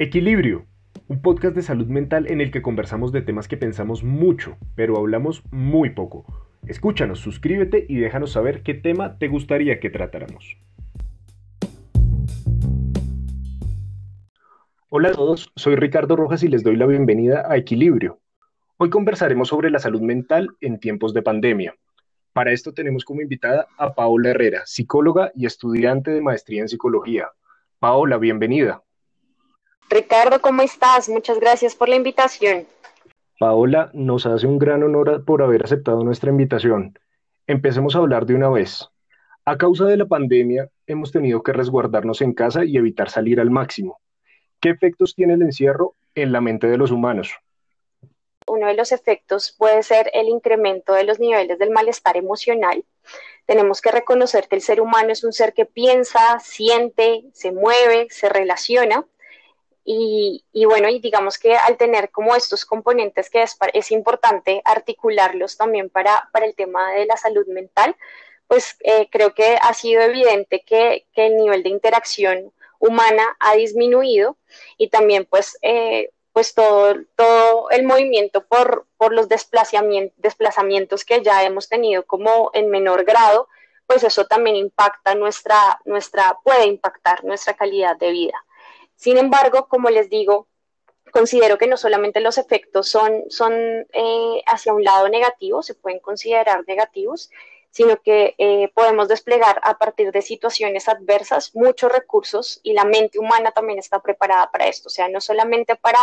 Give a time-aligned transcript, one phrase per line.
[0.00, 0.64] Equilibrio,
[1.08, 4.96] un podcast de salud mental en el que conversamos de temas que pensamos mucho, pero
[4.96, 6.24] hablamos muy poco.
[6.68, 10.56] Escúchanos, suscríbete y déjanos saber qué tema te gustaría que tratáramos.
[14.88, 18.20] Hola a todos, soy Ricardo Rojas y les doy la bienvenida a Equilibrio.
[18.76, 21.74] Hoy conversaremos sobre la salud mental en tiempos de pandemia.
[22.32, 27.30] Para esto tenemos como invitada a Paola Herrera, psicóloga y estudiante de maestría en psicología.
[27.80, 28.84] Paola, bienvenida.
[29.88, 31.08] Ricardo, ¿cómo estás?
[31.08, 32.66] Muchas gracias por la invitación.
[33.38, 36.98] Paola, nos hace un gran honor por haber aceptado nuestra invitación.
[37.46, 38.86] Empecemos a hablar de una vez.
[39.46, 43.50] A causa de la pandemia, hemos tenido que resguardarnos en casa y evitar salir al
[43.50, 43.98] máximo.
[44.60, 47.32] ¿Qué efectos tiene el encierro en la mente de los humanos?
[48.46, 52.84] Uno de los efectos puede ser el incremento de los niveles del malestar emocional.
[53.46, 58.08] Tenemos que reconocer que el ser humano es un ser que piensa, siente, se mueve,
[58.10, 59.06] se relaciona
[59.90, 65.88] y, bueno, y digamos que al tener como estos componentes que es, importante articularlos también
[65.88, 67.96] para, para, el tema de la salud mental,
[68.46, 73.54] pues eh, creo que ha sido evidente que, que, el nivel de interacción humana ha
[73.54, 74.36] disminuido
[74.76, 81.22] y también pues, eh, pues todo, todo el movimiento por, por los desplazamientos, desplazamientos que
[81.22, 83.48] ya hemos tenido como en menor grado,
[83.86, 88.44] pues eso también impacta nuestra, nuestra, puede impactar nuestra calidad de vida.
[88.98, 90.48] Sin embargo, como les digo,
[91.12, 96.00] considero que no solamente los efectos son, son eh, hacia un lado negativo, se pueden
[96.00, 97.30] considerar negativos,
[97.70, 103.20] sino que eh, podemos desplegar a partir de situaciones adversas muchos recursos y la mente
[103.20, 106.00] humana también está preparada para esto, o sea, no solamente para,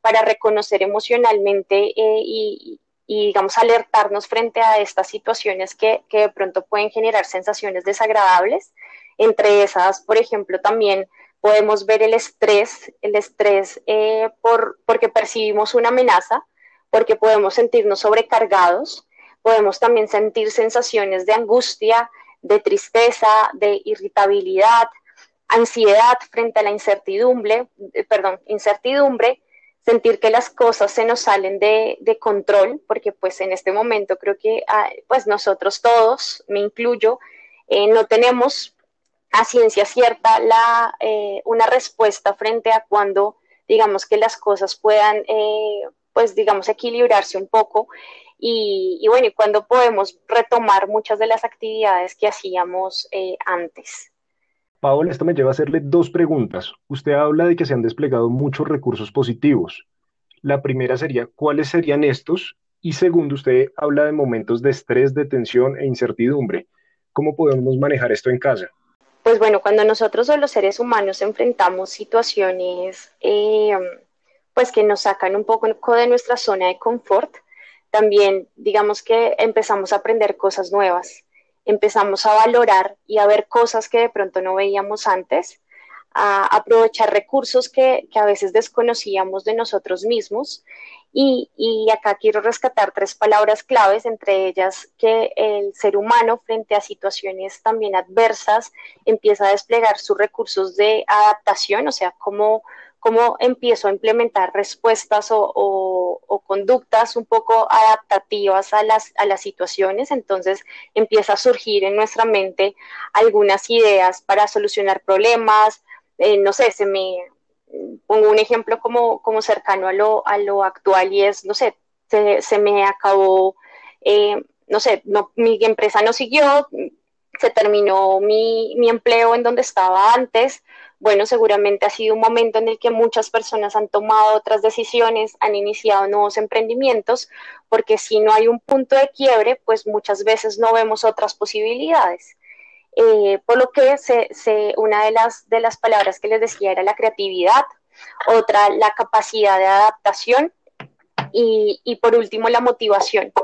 [0.00, 6.28] para reconocer emocionalmente eh, y, y, digamos, alertarnos frente a estas situaciones que, que de
[6.28, 8.72] pronto pueden generar sensaciones desagradables,
[9.18, 11.08] entre esas, por ejemplo, también
[11.46, 16.44] podemos ver el estrés, el estrés eh, por, porque percibimos una amenaza,
[16.90, 19.06] porque podemos sentirnos sobrecargados,
[19.42, 22.10] podemos también sentir sensaciones de angustia,
[22.42, 24.88] de tristeza, de irritabilidad,
[25.46, 29.40] ansiedad frente a la incertidumbre, eh, perdón, incertidumbre,
[29.84, 34.18] sentir que las cosas se nos salen de, de control, porque pues en este momento
[34.18, 37.20] creo que ah, pues nosotros todos, me incluyo,
[37.68, 38.75] eh, no tenemos
[39.38, 43.36] a ciencia cierta la, eh, una respuesta frente a cuando
[43.68, 45.82] digamos que las cosas puedan, eh,
[46.12, 47.88] pues digamos, equilibrarse un poco
[48.38, 54.12] y, bueno, y cuando podemos retomar muchas de las actividades que hacíamos eh, antes.
[54.80, 56.72] Paola, esto me lleva a hacerle dos preguntas.
[56.86, 59.86] Usted habla de que se han desplegado muchos recursos positivos.
[60.42, 62.56] La primera sería, ¿cuáles serían estos?
[62.82, 66.68] Y segundo, usted habla de momentos de estrés, de tensión e incertidumbre.
[67.12, 68.68] ¿Cómo podemos manejar esto en casa?
[69.26, 73.76] Pues bueno, cuando nosotros o los seres humanos enfrentamos situaciones eh,
[74.54, 77.34] pues que nos sacan un poco de nuestra zona de confort,
[77.90, 81.24] también digamos que empezamos a aprender cosas nuevas,
[81.64, 85.60] empezamos a valorar y a ver cosas que de pronto no veíamos antes,
[86.12, 90.64] a aprovechar recursos que, que a veces desconocíamos de nosotros mismos
[91.18, 96.82] y, acá quiero rescatar tres palabras claves, entre ellas que el ser humano frente a
[96.82, 98.70] situaciones también adversas
[99.06, 102.62] empieza a desplegar sus recursos de adaptación, o sea, cómo,
[103.00, 110.10] cómo empiezo a implementar respuestas o, conductas un poco adaptativas a las, a las situaciones.
[110.10, 110.62] Entonces
[110.94, 112.76] empieza a surgir en nuestra mente
[113.14, 115.82] algunas ideas para solucionar problemas.
[116.18, 117.18] Eh, no sé, se me,
[118.06, 121.76] pongo un ejemplo como, como cercano a lo, a lo actual y es, no sé,
[122.08, 123.56] se, me acabó,
[124.00, 126.68] eh, no sé, no, mi empresa no siguió,
[127.38, 130.62] se terminó mi, mi, empleo en donde estaba antes.
[130.98, 135.36] Bueno, seguramente ha sido un momento en el que muchas personas han tomado otras decisiones,
[135.40, 137.28] han iniciado nuevos emprendimientos,
[137.68, 142.36] porque si no hay un punto de quiebre, pues muchas veces no vemos otras posibilidades.
[142.98, 147.66] Eh, por lo que se, una de las, palabras que les decía era la creatividad,
[148.26, 150.50] otra la capacidad de adaptación
[151.30, 153.34] y, y, por último la motivación.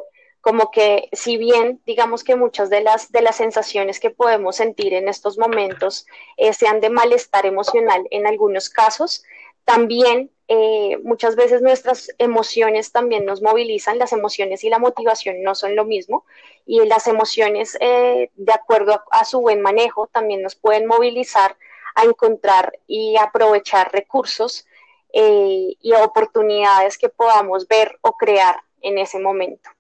[0.40, 4.94] Como que si bien digamos que muchas de las, de las sensaciones que podemos sentir
[4.94, 6.06] en estos momentos
[6.38, 9.22] eh, sean de malestar emocional en algunos casos,
[9.64, 15.54] también eh, muchas veces nuestras emociones también nos movilizan, las emociones y la motivación no
[15.54, 16.26] son lo mismo
[16.66, 21.56] y las emociones eh, de acuerdo a, su buen manejo también nos pueden movilizar
[21.94, 24.66] a encontrar y aprovechar recursos
[25.12, 29.70] eh, y oportunidades que podamos ver o crear en ese momento.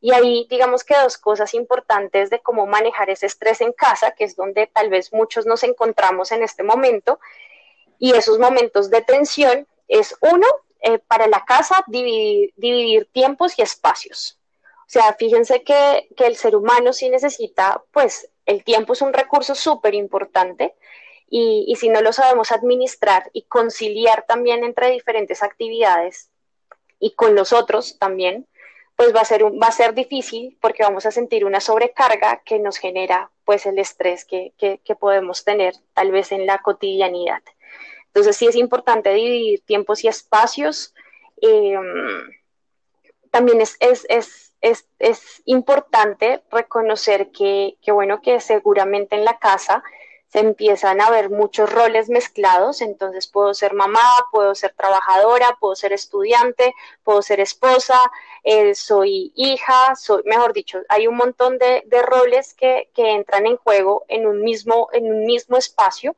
[0.00, 4.24] Y ahí digamos que dos cosas importantes de cómo manejar ese estrés en casa, que
[4.24, 7.18] es donde tal vez muchos nos encontramos en este momento,
[7.98, 10.46] Y esos momentos de tensión es uno,
[10.80, 14.38] eh, para la casa, dividir, tiempos y espacios.
[14.80, 19.54] O sea, fíjense que, el ser humano sí necesita, pues el tiempo es un recurso
[19.54, 20.76] súper importante
[21.28, 26.30] y, si no lo sabemos administrar y conciliar también entre diferentes actividades
[27.00, 28.46] y con los otros también,
[28.96, 33.66] pues va a ser, difícil porque vamos a sentir una sobrecarga que nos genera pues
[33.66, 37.42] el estrés que, que podemos tener tal vez en la cotidianidad.
[38.18, 40.92] Entonces sí es importante dividir tiempos y espacios.
[41.40, 41.78] Eh,
[43.30, 43.76] también es,
[45.44, 49.84] importante reconocer que, bueno, que seguramente en la casa
[50.26, 55.76] se empiezan a ver muchos roles mezclados, entonces puedo ser mamá, puedo ser trabajadora, puedo
[55.76, 56.74] ser estudiante,
[57.04, 58.00] puedo ser esposa,
[58.42, 63.46] eh, soy hija, soy, mejor dicho, hay un montón de, de roles que, que, entran
[63.46, 66.16] en juego en un mismo, en un mismo espacio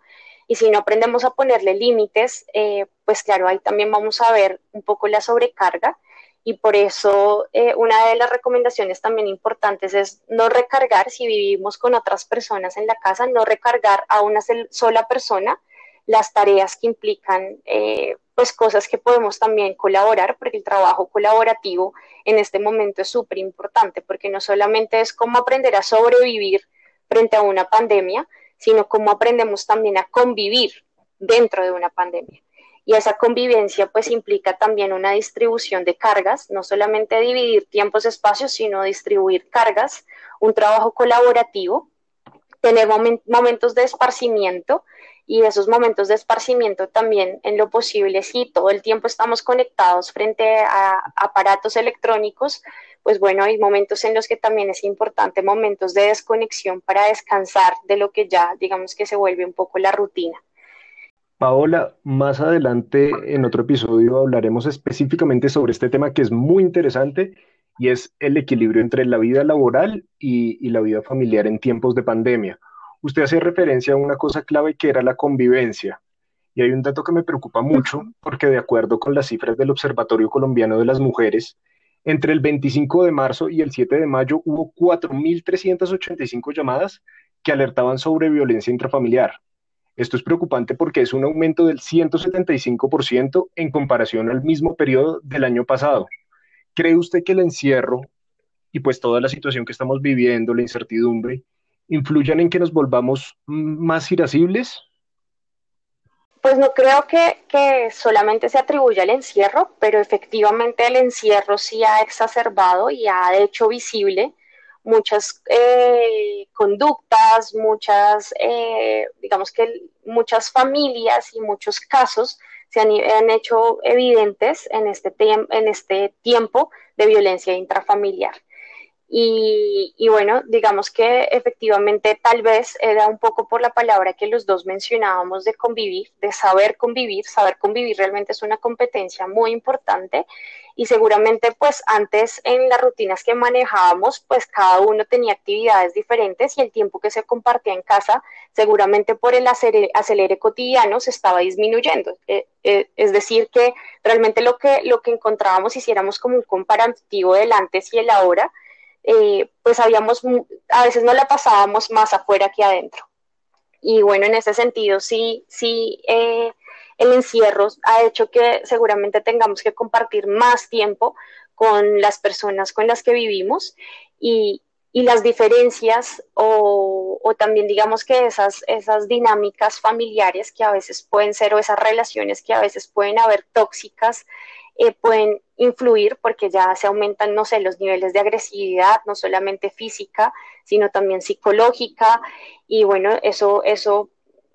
[0.51, 4.61] y si no aprendemos a ponerle límites, eh, pues claro, ahí también vamos a ver
[4.73, 5.97] un poco la sobrecarga.
[6.43, 11.79] Y por eso eh, una de las recomendaciones también importantes es no recargar, si vivimos
[11.79, 15.61] con otras personas en la casa, no recargar a una sola persona
[16.07, 21.95] las tareas que implican eh, pues cosas que podemos también colaborar, porque el trabajo colaborativo
[22.25, 26.63] en este momento es súper importante, porque no solamente es cómo aprender a sobrevivir
[27.09, 28.27] frente a una pandemia,
[28.61, 30.71] sino cómo aprendemos también a convivir
[31.19, 32.43] dentro de una pandemia.
[32.85, 38.53] Y esa convivencia pues implica también una distribución de cargas, no solamente dividir tiempos, espacios,
[38.53, 40.07] sino distribuir cargas,
[40.41, 41.91] un trabajo colaborativo,
[42.61, 42.89] tener
[43.27, 44.85] momentos de esparcimiento
[45.27, 50.13] y esos momentos de esparcimiento también en lo posible, si todo el tiempo estamos conectados
[50.13, 52.63] frente a aparatos electrónicos,
[53.03, 57.75] pues bueno, hay momentos en los que también es importante momentos de desconexión para descansar
[57.87, 60.39] de lo que ya digamos que se vuelve un poco la rutina.
[61.39, 67.35] Paola, más adelante en otro episodio hablaremos específicamente sobre este tema que es muy interesante
[67.81, 72.03] y es el equilibrio entre la vida laboral y, la vida familiar en tiempos de
[72.03, 72.59] pandemia.
[73.01, 76.03] Usted hace referencia a una cosa clave que era la convivencia.
[76.55, 79.71] Y hay un dato que me preocupa mucho porque de acuerdo con las cifras del
[79.71, 81.57] Observatorio Colombiano de las Mujeres,
[82.05, 87.03] entre el 25 de marzo y el 7 de mayo hubo 4.385 llamadas
[87.43, 89.37] que alertaban sobre violencia intrafamiliar.
[89.97, 95.45] Esto es preocupante porque es un aumento del 175% en comparación al mismo periodo del
[95.45, 96.09] año pasado.
[96.81, 98.01] ¿Cree usted que el encierro
[98.73, 101.43] y pues toda la situación que estamos viviendo, la incertidumbre,
[101.89, 104.81] influyan en que nos volvamos más irascibles?
[106.41, 112.01] Pues no creo que, solamente se atribuya al encierro, pero efectivamente el encierro sí ha
[112.01, 114.33] exacerbado y ha hecho visible
[114.83, 122.39] muchas eh, conductas, muchas, eh, digamos que muchas familias y muchos casos
[122.71, 128.35] se han, han hecho evidentes en este, en este tiempo de violencia intrafamiliar.
[129.13, 134.47] Y, bueno, digamos que efectivamente tal vez era un poco por la palabra que los
[134.47, 137.25] dos mencionábamos de convivir, de saber convivir.
[137.27, 140.27] Saber convivir realmente es una competencia muy importante
[140.77, 146.57] y seguramente pues antes en las rutinas que manejábamos pues cada uno tenía actividades diferentes
[146.57, 148.23] y el tiempo que se compartía en casa
[148.53, 152.17] seguramente por el acelere, cotidiano se estaba disminuyendo.
[152.29, 153.75] Eh, eh, es decir que
[154.05, 158.53] realmente lo que, lo que encontrábamos hiciéramos como un comparativo del antes y el ahora
[159.03, 160.23] eh, pues habíamos,
[160.69, 163.05] a veces no la pasábamos más afuera que adentro.
[163.81, 166.53] Y bueno, en ese sentido, sí, sí, eh,
[166.99, 171.15] el encierro ha hecho que seguramente tengamos que compartir más tiempo
[171.55, 173.75] con las personas con las que vivimos
[174.19, 180.73] y, y las diferencias o, o, también digamos que esas, esas dinámicas familiares que a
[180.73, 184.27] veces pueden ser o esas relaciones que a veces pueden haber tóxicas
[184.81, 189.69] eh, pueden influir porque ya se aumentan, no sé, los niveles de agresividad, no solamente
[189.69, 190.33] física,
[190.65, 192.23] sino también psicológica.
[192.67, 194.09] Y bueno, eso, eso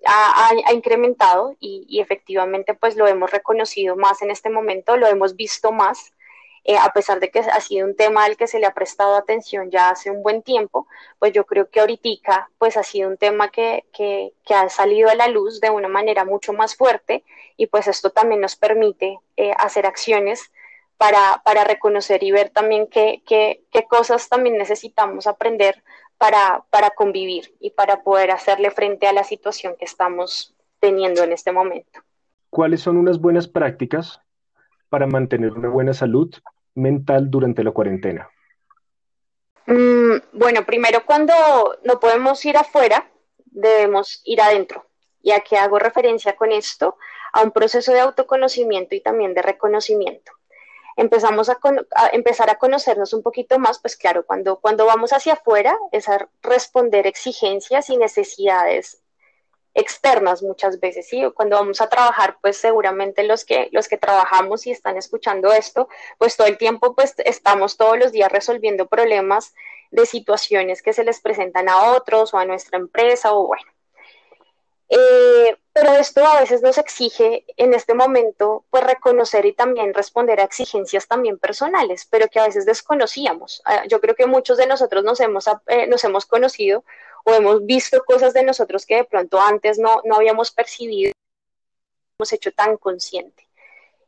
[0.04, 5.36] ha, incrementado y, y, efectivamente pues lo hemos reconocido más en este momento, lo hemos
[5.36, 6.12] visto más
[6.68, 9.16] eh, a pesar de que ha sido un tema al que se le ha prestado
[9.16, 10.88] atención ya hace un buen tiempo,
[11.20, 15.16] pues yo creo que ahorita pues ha sido un tema que, que, ha salido a
[15.16, 17.24] la luz de una manera mucho más fuerte
[17.56, 20.52] y pues esto también nos permite eh, hacer acciones
[20.98, 25.84] para, para, reconocer y ver también qué, qué, qué cosas también necesitamos aprender
[26.18, 31.32] para, para convivir y para poder hacerle frente a la situación que estamos teniendo en
[31.32, 32.00] este momento.
[32.50, 34.20] ¿Cuáles son unas buenas prácticas
[34.90, 36.34] para mantener una buena salud
[36.76, 38.30] mental durante la cuarentena?
[39.68, 41.34] Mm, bueno, primero cuando
[41.84, 43.10] no podemos ir afuera,
[43.46, 44.86] debemos ir adentro.
[45.22, 46.98] ¿Y a qué hago referencia con esto?
[47.34, 50.32] A un proceso de autoconocimiento y también de reconocimiento.
[50.98, 51.58] Empezamos a,
[52.14, 56.30] empezar a conocernos un poquito más, pues claro, cuando, cuando vamos hacia afuera es a
[56.42, 59.02] responder exigencias y necesidades
[59.76, 61.22] externas muchas veces, ¿sí?
[61.36, 65.90] Cuando vamos a trabajar, pues seguramente los que, los que trabajamos y están escuchando esto,
[66.18, 69.54] pues todo el tiempo, pues estamos todos los días resolviendo problemas
[69.92, 73.70] de situaciones que se les presentan a otros o a nuestra empresa o bueno.
[74.88, 80.40] Eh, pero esto a veces nos exige en este momento pues reconocer y también responder
[80.40, 83.62] a exigencias también personales, pero que a veces desconocíamos.
[83.66, 86.86] Ah, yo creo que muchos de nosotros nos hemos, eh, nos hemos conocido
[87.26, 91.12] o hemos visto cosas de nosotros que de pronto antes no, no habíamos percibido,
[92.18, 93.50] hemos hecho tan consciente.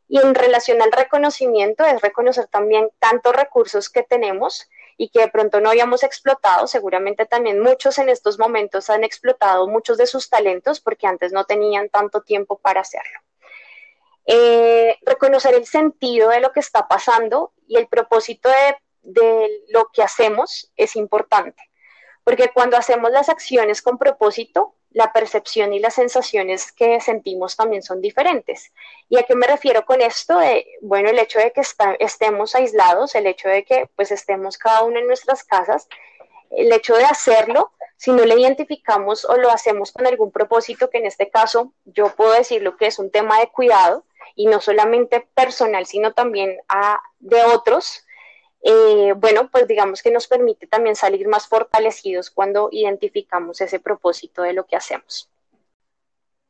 [0.07, 5.27] Y en relación al reconocimiento es reconocer también tantos recursos que tenemos y que de
[5.29, 6.67] pronto no habíamos explotado.
[6.67, 11.43] Seguramente también muchos en estos momentos han explotado muchos de sus talentos porque antes no
[11.45, 13.19] tenían tanto tiempo para hacerlo.
[14.25, 19.89] Eh, reconocer el sentido de lo que está pasando y el propósito de, de lo
[19.91, 21.66] que hacemos es importante.
[22.27, 27.83] Porque cuando hacemos las acciones con propósito, la percepción y las sensaciones que sentimos también
[27.83, 28.73] son diferentes.
[29.07, 30.37] ¿Y a qué me refiero con esto?
[30.81, 31.61] bueno, el hecho de que
[31.99, 35.87] estemos aislados, el hecho de que pues estemos cada uno en nuestras casas,
[36.51, 40.97] el hecho de hacerlo, si no le identificamos o lo hacemos con algún propósito, que
[40.97, 44.03] en este caso yo puedo decir lo que es un tema de cuidado
[44.35, 48.05] y no solamente personal, sino también a, de otros,
[48.61, 54.41] eh, bueno, pues digamos que nos permite también salir más fortalecidos cuando identificamos ese propósito
[54.41, 55.29] de lo que hacemos.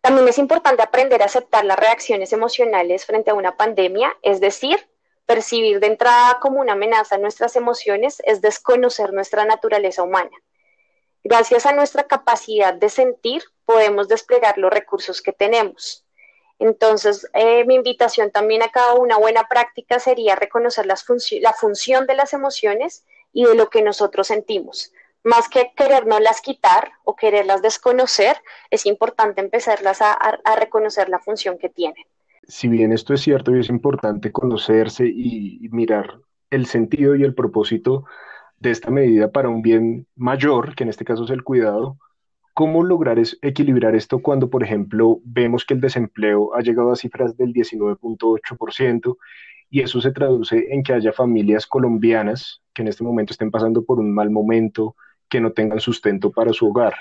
[0.02, 4.88] También es importante aprender a aceptar las reacciones emocionales frente a una pandemia, es decir,
[5.26, 10.32] percibir de entrada como una amenaza nuestras emociones es desconocer nuestra naturaleza humana.
[11.24, 16.07] Gracias a nuestra capacidad de sentir, podemos desplegar los recursos que tenemos.
[16.60, 22.16] Entonces, eh, mi invitación también a cada una buena práctica sería reconocer la función de
[22.16, 24.92] las emociones y de lo que nosotros sentimos.
[25.24, 28.38] Más que querernoslas quitar o quererlas desconocer,
[28.72, 32.04] es importante empezarlas a, a reconocer la función que tienen.
[32.48, 37.36] Si bien esto es cierto y es importante conocerse y mirar el sentido y el
[37.36, 38.06] propósito
[38.60, 41.98] de esta medida para un bien mayor, que en este caso es el cuidado,
[42.58, 47.38] ¿Cómo lograr equilibrar esto cuando, por ejemplo, vemos que el desempleo ha llegado a cifras
[47.38, 49.16] del 19.8%
[49.70, 53.86] y eso se traduce en que haya familias colombianas que en este momento estén pasando
[53.86, 54.96] por un mal momento,
[55.30, 56.96] que no tengan sustento para su hogar?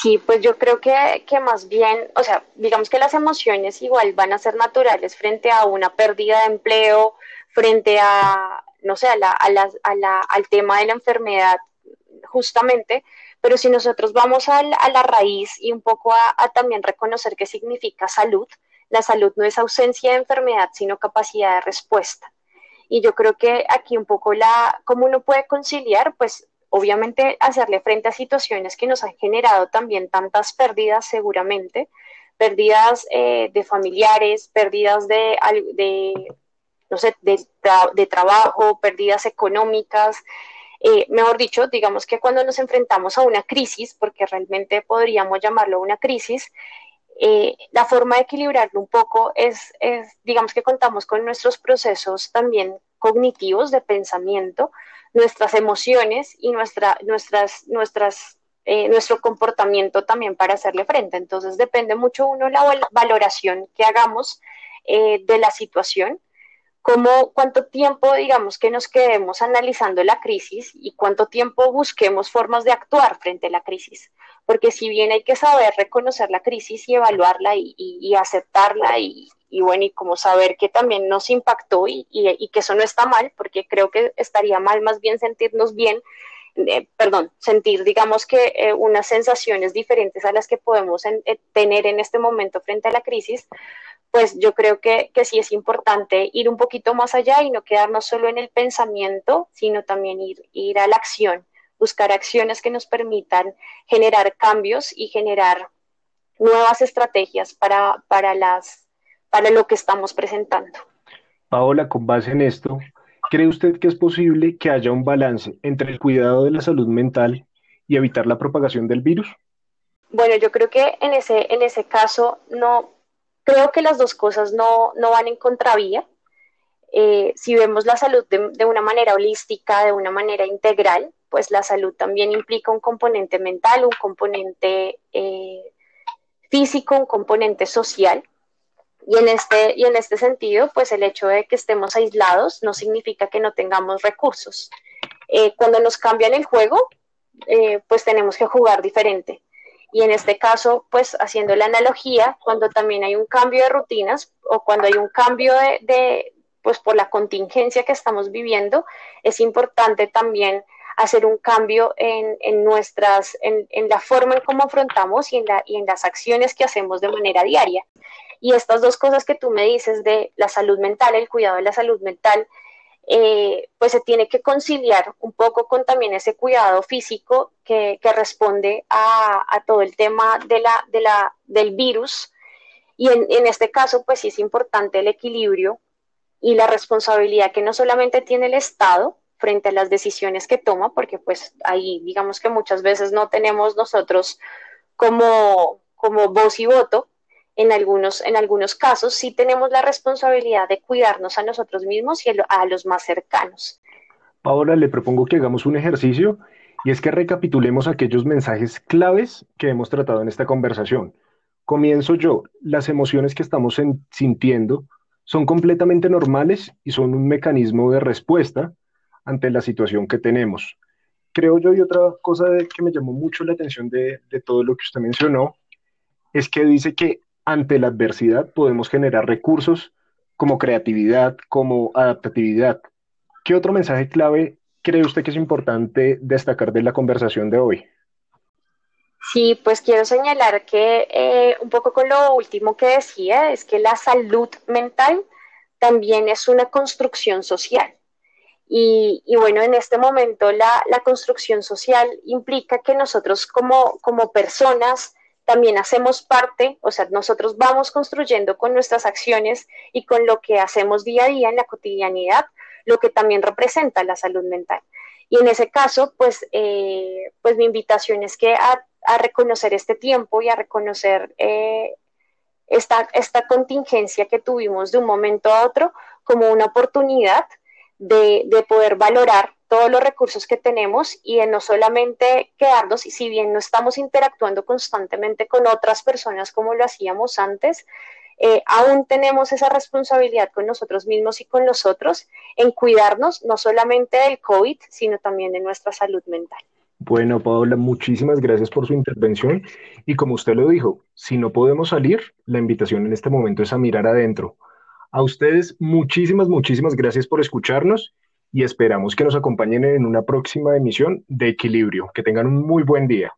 [0.00, 4.32] Sí, pues yo creo que, más bien, o sea, digamos que las emociones igual van
[4.32, 7.14] a ser naturales frente a una pérdida de empleo,
[7.48, 11.56] frente a, no sé, a la, a la, al tema de la enfermedad,
[12.22, 13.02] justamente,
[13.40, 18.08] pero si nosotros vamos a la, raíz y un poco a, también reconocer qué significa
[18.08, 18.48] salud,
[18.90, 22.32] la salud no es ausencia de enfermedad, sino capacidad de respuesta.
[22.88, 27.80] Y yo creo que aquí un poco la, cómo uno puede conciliar, pues obviamente hacerle
[27.80, 31.88] frente a situaciones que nos han generado también tantas pérdidas seguramente,
[32.36, 35.38] pérdidas eh, de familiares, pérdidas de,
[35.74, 36.34] de
[36.90, 37.38] no sé, de,
[37.94, 40.22] de trabajo, pérdidas económicas,
[40.80, 45.80] eh, mejor dicho, digamos que cuando nos enfrentamos a una crisis, porque realmente podríamos llamarlo
[45.80, 46.52] una crisis,
[47.20, 49.72] eh, la forma de equilibrarlo un poco es,
[50.22, 54.70] digamos que contamos con nuestros procesos también cognitivos de pensamiento,
[55.12, 61.16] nuestras emociones y nuestra, nuestras, nuestras, eh, nuestro comportamiento también para hacerle frente.
[61.16, 64.40] Entonces depende mucho uno la valoración que hagamos
[64.86, 66.18] de la situación
[66.88, 72.64] cómo, cuánto tiempo, digamos, que nos quedemos analizando la crisis y cuánto tiempo busquemos formas
[72.64, 74.10] de actuar frente a la crisis.
[74.46, 79.28] Porque si bien hay que saber reconocer la crisis y evaluarla y, aceptarla y,
[79.60, 82.06] bueno, y como saber que también nos impactó y,
[82.50, 86.00] que eso no está mal, porque creo que estaría mal más bien sentirnos bien,
[86.56, 91.86] eh, perdón, sentir, digamos que eh, unas sensaciones diferentes a las que podemos eh, tener
[91.86, 93.46] en este momento frente a la crisis,
[94.10, 98.06] pues yo creo que, sí es importante ir un poquito más allá y no quedarnos
[98.06, 101.44] solo en el pensamiento, sino también ir, ir a la acción,
[101.78, 103.54] buscar acciones que nos permitan
[103.86, 105.68] generar cambios y generar
[106.38, 108.88] nuevas estrategias para, para, las,
[109.30, 110.78] para lo que estamos presentando.
[111.48, 112.78] Paola, con base en esto,
[113.30, 116.86] ¿cree usted que es posible que haya un balance entre el cuidado de la salud
[116.86, 117.46] mental
[117.86, 119.28] y evitar la propagación del virus?
[120.10, 122.97] Bueno, yo creo que en ese, en ese caso no,
[123.48, 126.06] Creo que las dos cosas no, van en contravía.
[126.92, 131.62] Eh, si vemos la salud de, una manera holística, de una manera integral, pues la
[131.62, 135.72] salud también implica un componente mental, un componente eh,
[136.50, 138.22] físico, un componente social.
[139.06, 142.74] Y en, este, y en este sentido, pues el hecho de que estemos aislados no
[142.74, 144.70] significa que no tengamos recursos.
[145.28, 146.90] Eh, cuando nos cambian el juego,
[147.86, 149.40] pues tenemos que jugar diferente.
[149.92, 154.32] Y en este caso, pues haciendo la analogía, cuando también hay un cambio de rutinas
[154.42, 158.84] o cuando hay un cambio de, pues por la contingencia que estamos viviendo,
[159.22, 160.64] es importante también
[160.96, 165.44] hacer un cambio en, en nuestras, en, en, la forma en cómo afrontamos y en,
[165.46, 167.84] la, y en las acciones que hacemos de manera diaria.
[168.40, 171.62] Y estas dos cosas que tú me dices de la salud mental, el cuidado de
[171.62, 172.46] la salud mental,
[173.08, 178.12] eh, pues se tiene que conciliar un poco con también ese cuidado físico que, que
[178.12, 182.32] responde a, todo el tema de la, del virus.
[182.96, 185.80] Y en, en este caso, pues sí es importante el equilibrio
[186.40, 190.92] y la responsabilidad que no solamente tiene el Estado, frente a las decisiones que toma,
[190.92, 194.38] porque pues ahí digamos que muchas veces no tenemos nosotros
[194.96, 197.08] como, como voz y voto.
[197.58, 202.30] En algunos, en algunos casos sí tenemos la responsabilidad de cuidarnos a nosotros mismos y
[202.30, 203.80] a los más cercanos.
[204.42, 206.38] Paola, le propongo que hagamos un ejercicio
[206.84, 211.14] y es que recapitulemos aquellos mensajes claves que hemos tratado en esta conversación.
[211.64, 212.44] Comienzo yo.
[212.60, 214.84] Las emociones que estamos sintiendo
[215.24, 218.72] son completamente normales y son un mecanismo de respuesta
[219.24, 220.78] ante la situación que tenemos.
[221.32, 224.76] Creo yo, y otra cosa que me llamó mucho la atención de, de todo lo
[224.76, 225.56] que usted mencionó,
[226.32, 229.94] es que dice que ante la adversidad podemos generar recursos
[230.36, 232.82] como creatividad, como adaptatividad.
[233.42, 237.86] ¿Qué otro mensaje clave cree usted que es importante destacar de la conversación de hoy?
[239.32, 243.78] Sí, pues quiero señalar que eh, un poco con lo último que decía, es que
[243.78, 245.24] la salud mental
[245.78, 247.94] también es una construcción social.
[248.70, 255.14] Y, bueno, en este momento la, construcción social implica que nosotros como, como personas
[255.48, 260.60] también hacemos parte, o sea, nosotros vamos construyendo con nuestras acciones y con lo que
[260.60, 262.44] hacemos día a día en la cotidianidad,
[262.84, 264.82] lo que también representa la salud mental.
[265.30, 268.84] Y en ese caso, pues, eh, pues mi invitación es que a,
[269.22, 271.94] reconocer este tiempo y a reconocer eh,
[272.66, 275.94] esta, esta contingencia que tuvimos de un momento a otro
[276.24, 277.46] como una oportunidad
[277.96, 283.28] de, poder valorar todos los recursos que tenemos y de no solamente quedarnos, y si
[283.28, 287.86] bien no estamos interactuando constantemente con otras personas como lo hacíamos antes,
[288.38, 293.56] eh, aún tenemos esa responsabilidad con nosotros mismos y con los otros en cuidarnos no
[293.56, 296.60] solamente del COVID, sino también de nuestra salud mental.
[297.00, 299.62] Bueno, Paola, muchísimas gracias por su intervención.
[300.06, 303.72] Y como usted lo dijo, si no podemos salir, la invitación en este momento es
[303.72, 304.56] a mirar adentro,
[305.10, 308.14] a ustedes, muchísimas, muchísimas gracias por escucharnos
[308.52, 312.10] y esperamos que nos acompañen en una próxima emisión de Equilibrio.
[312.14, 313.32] Que tengan un muy buen día.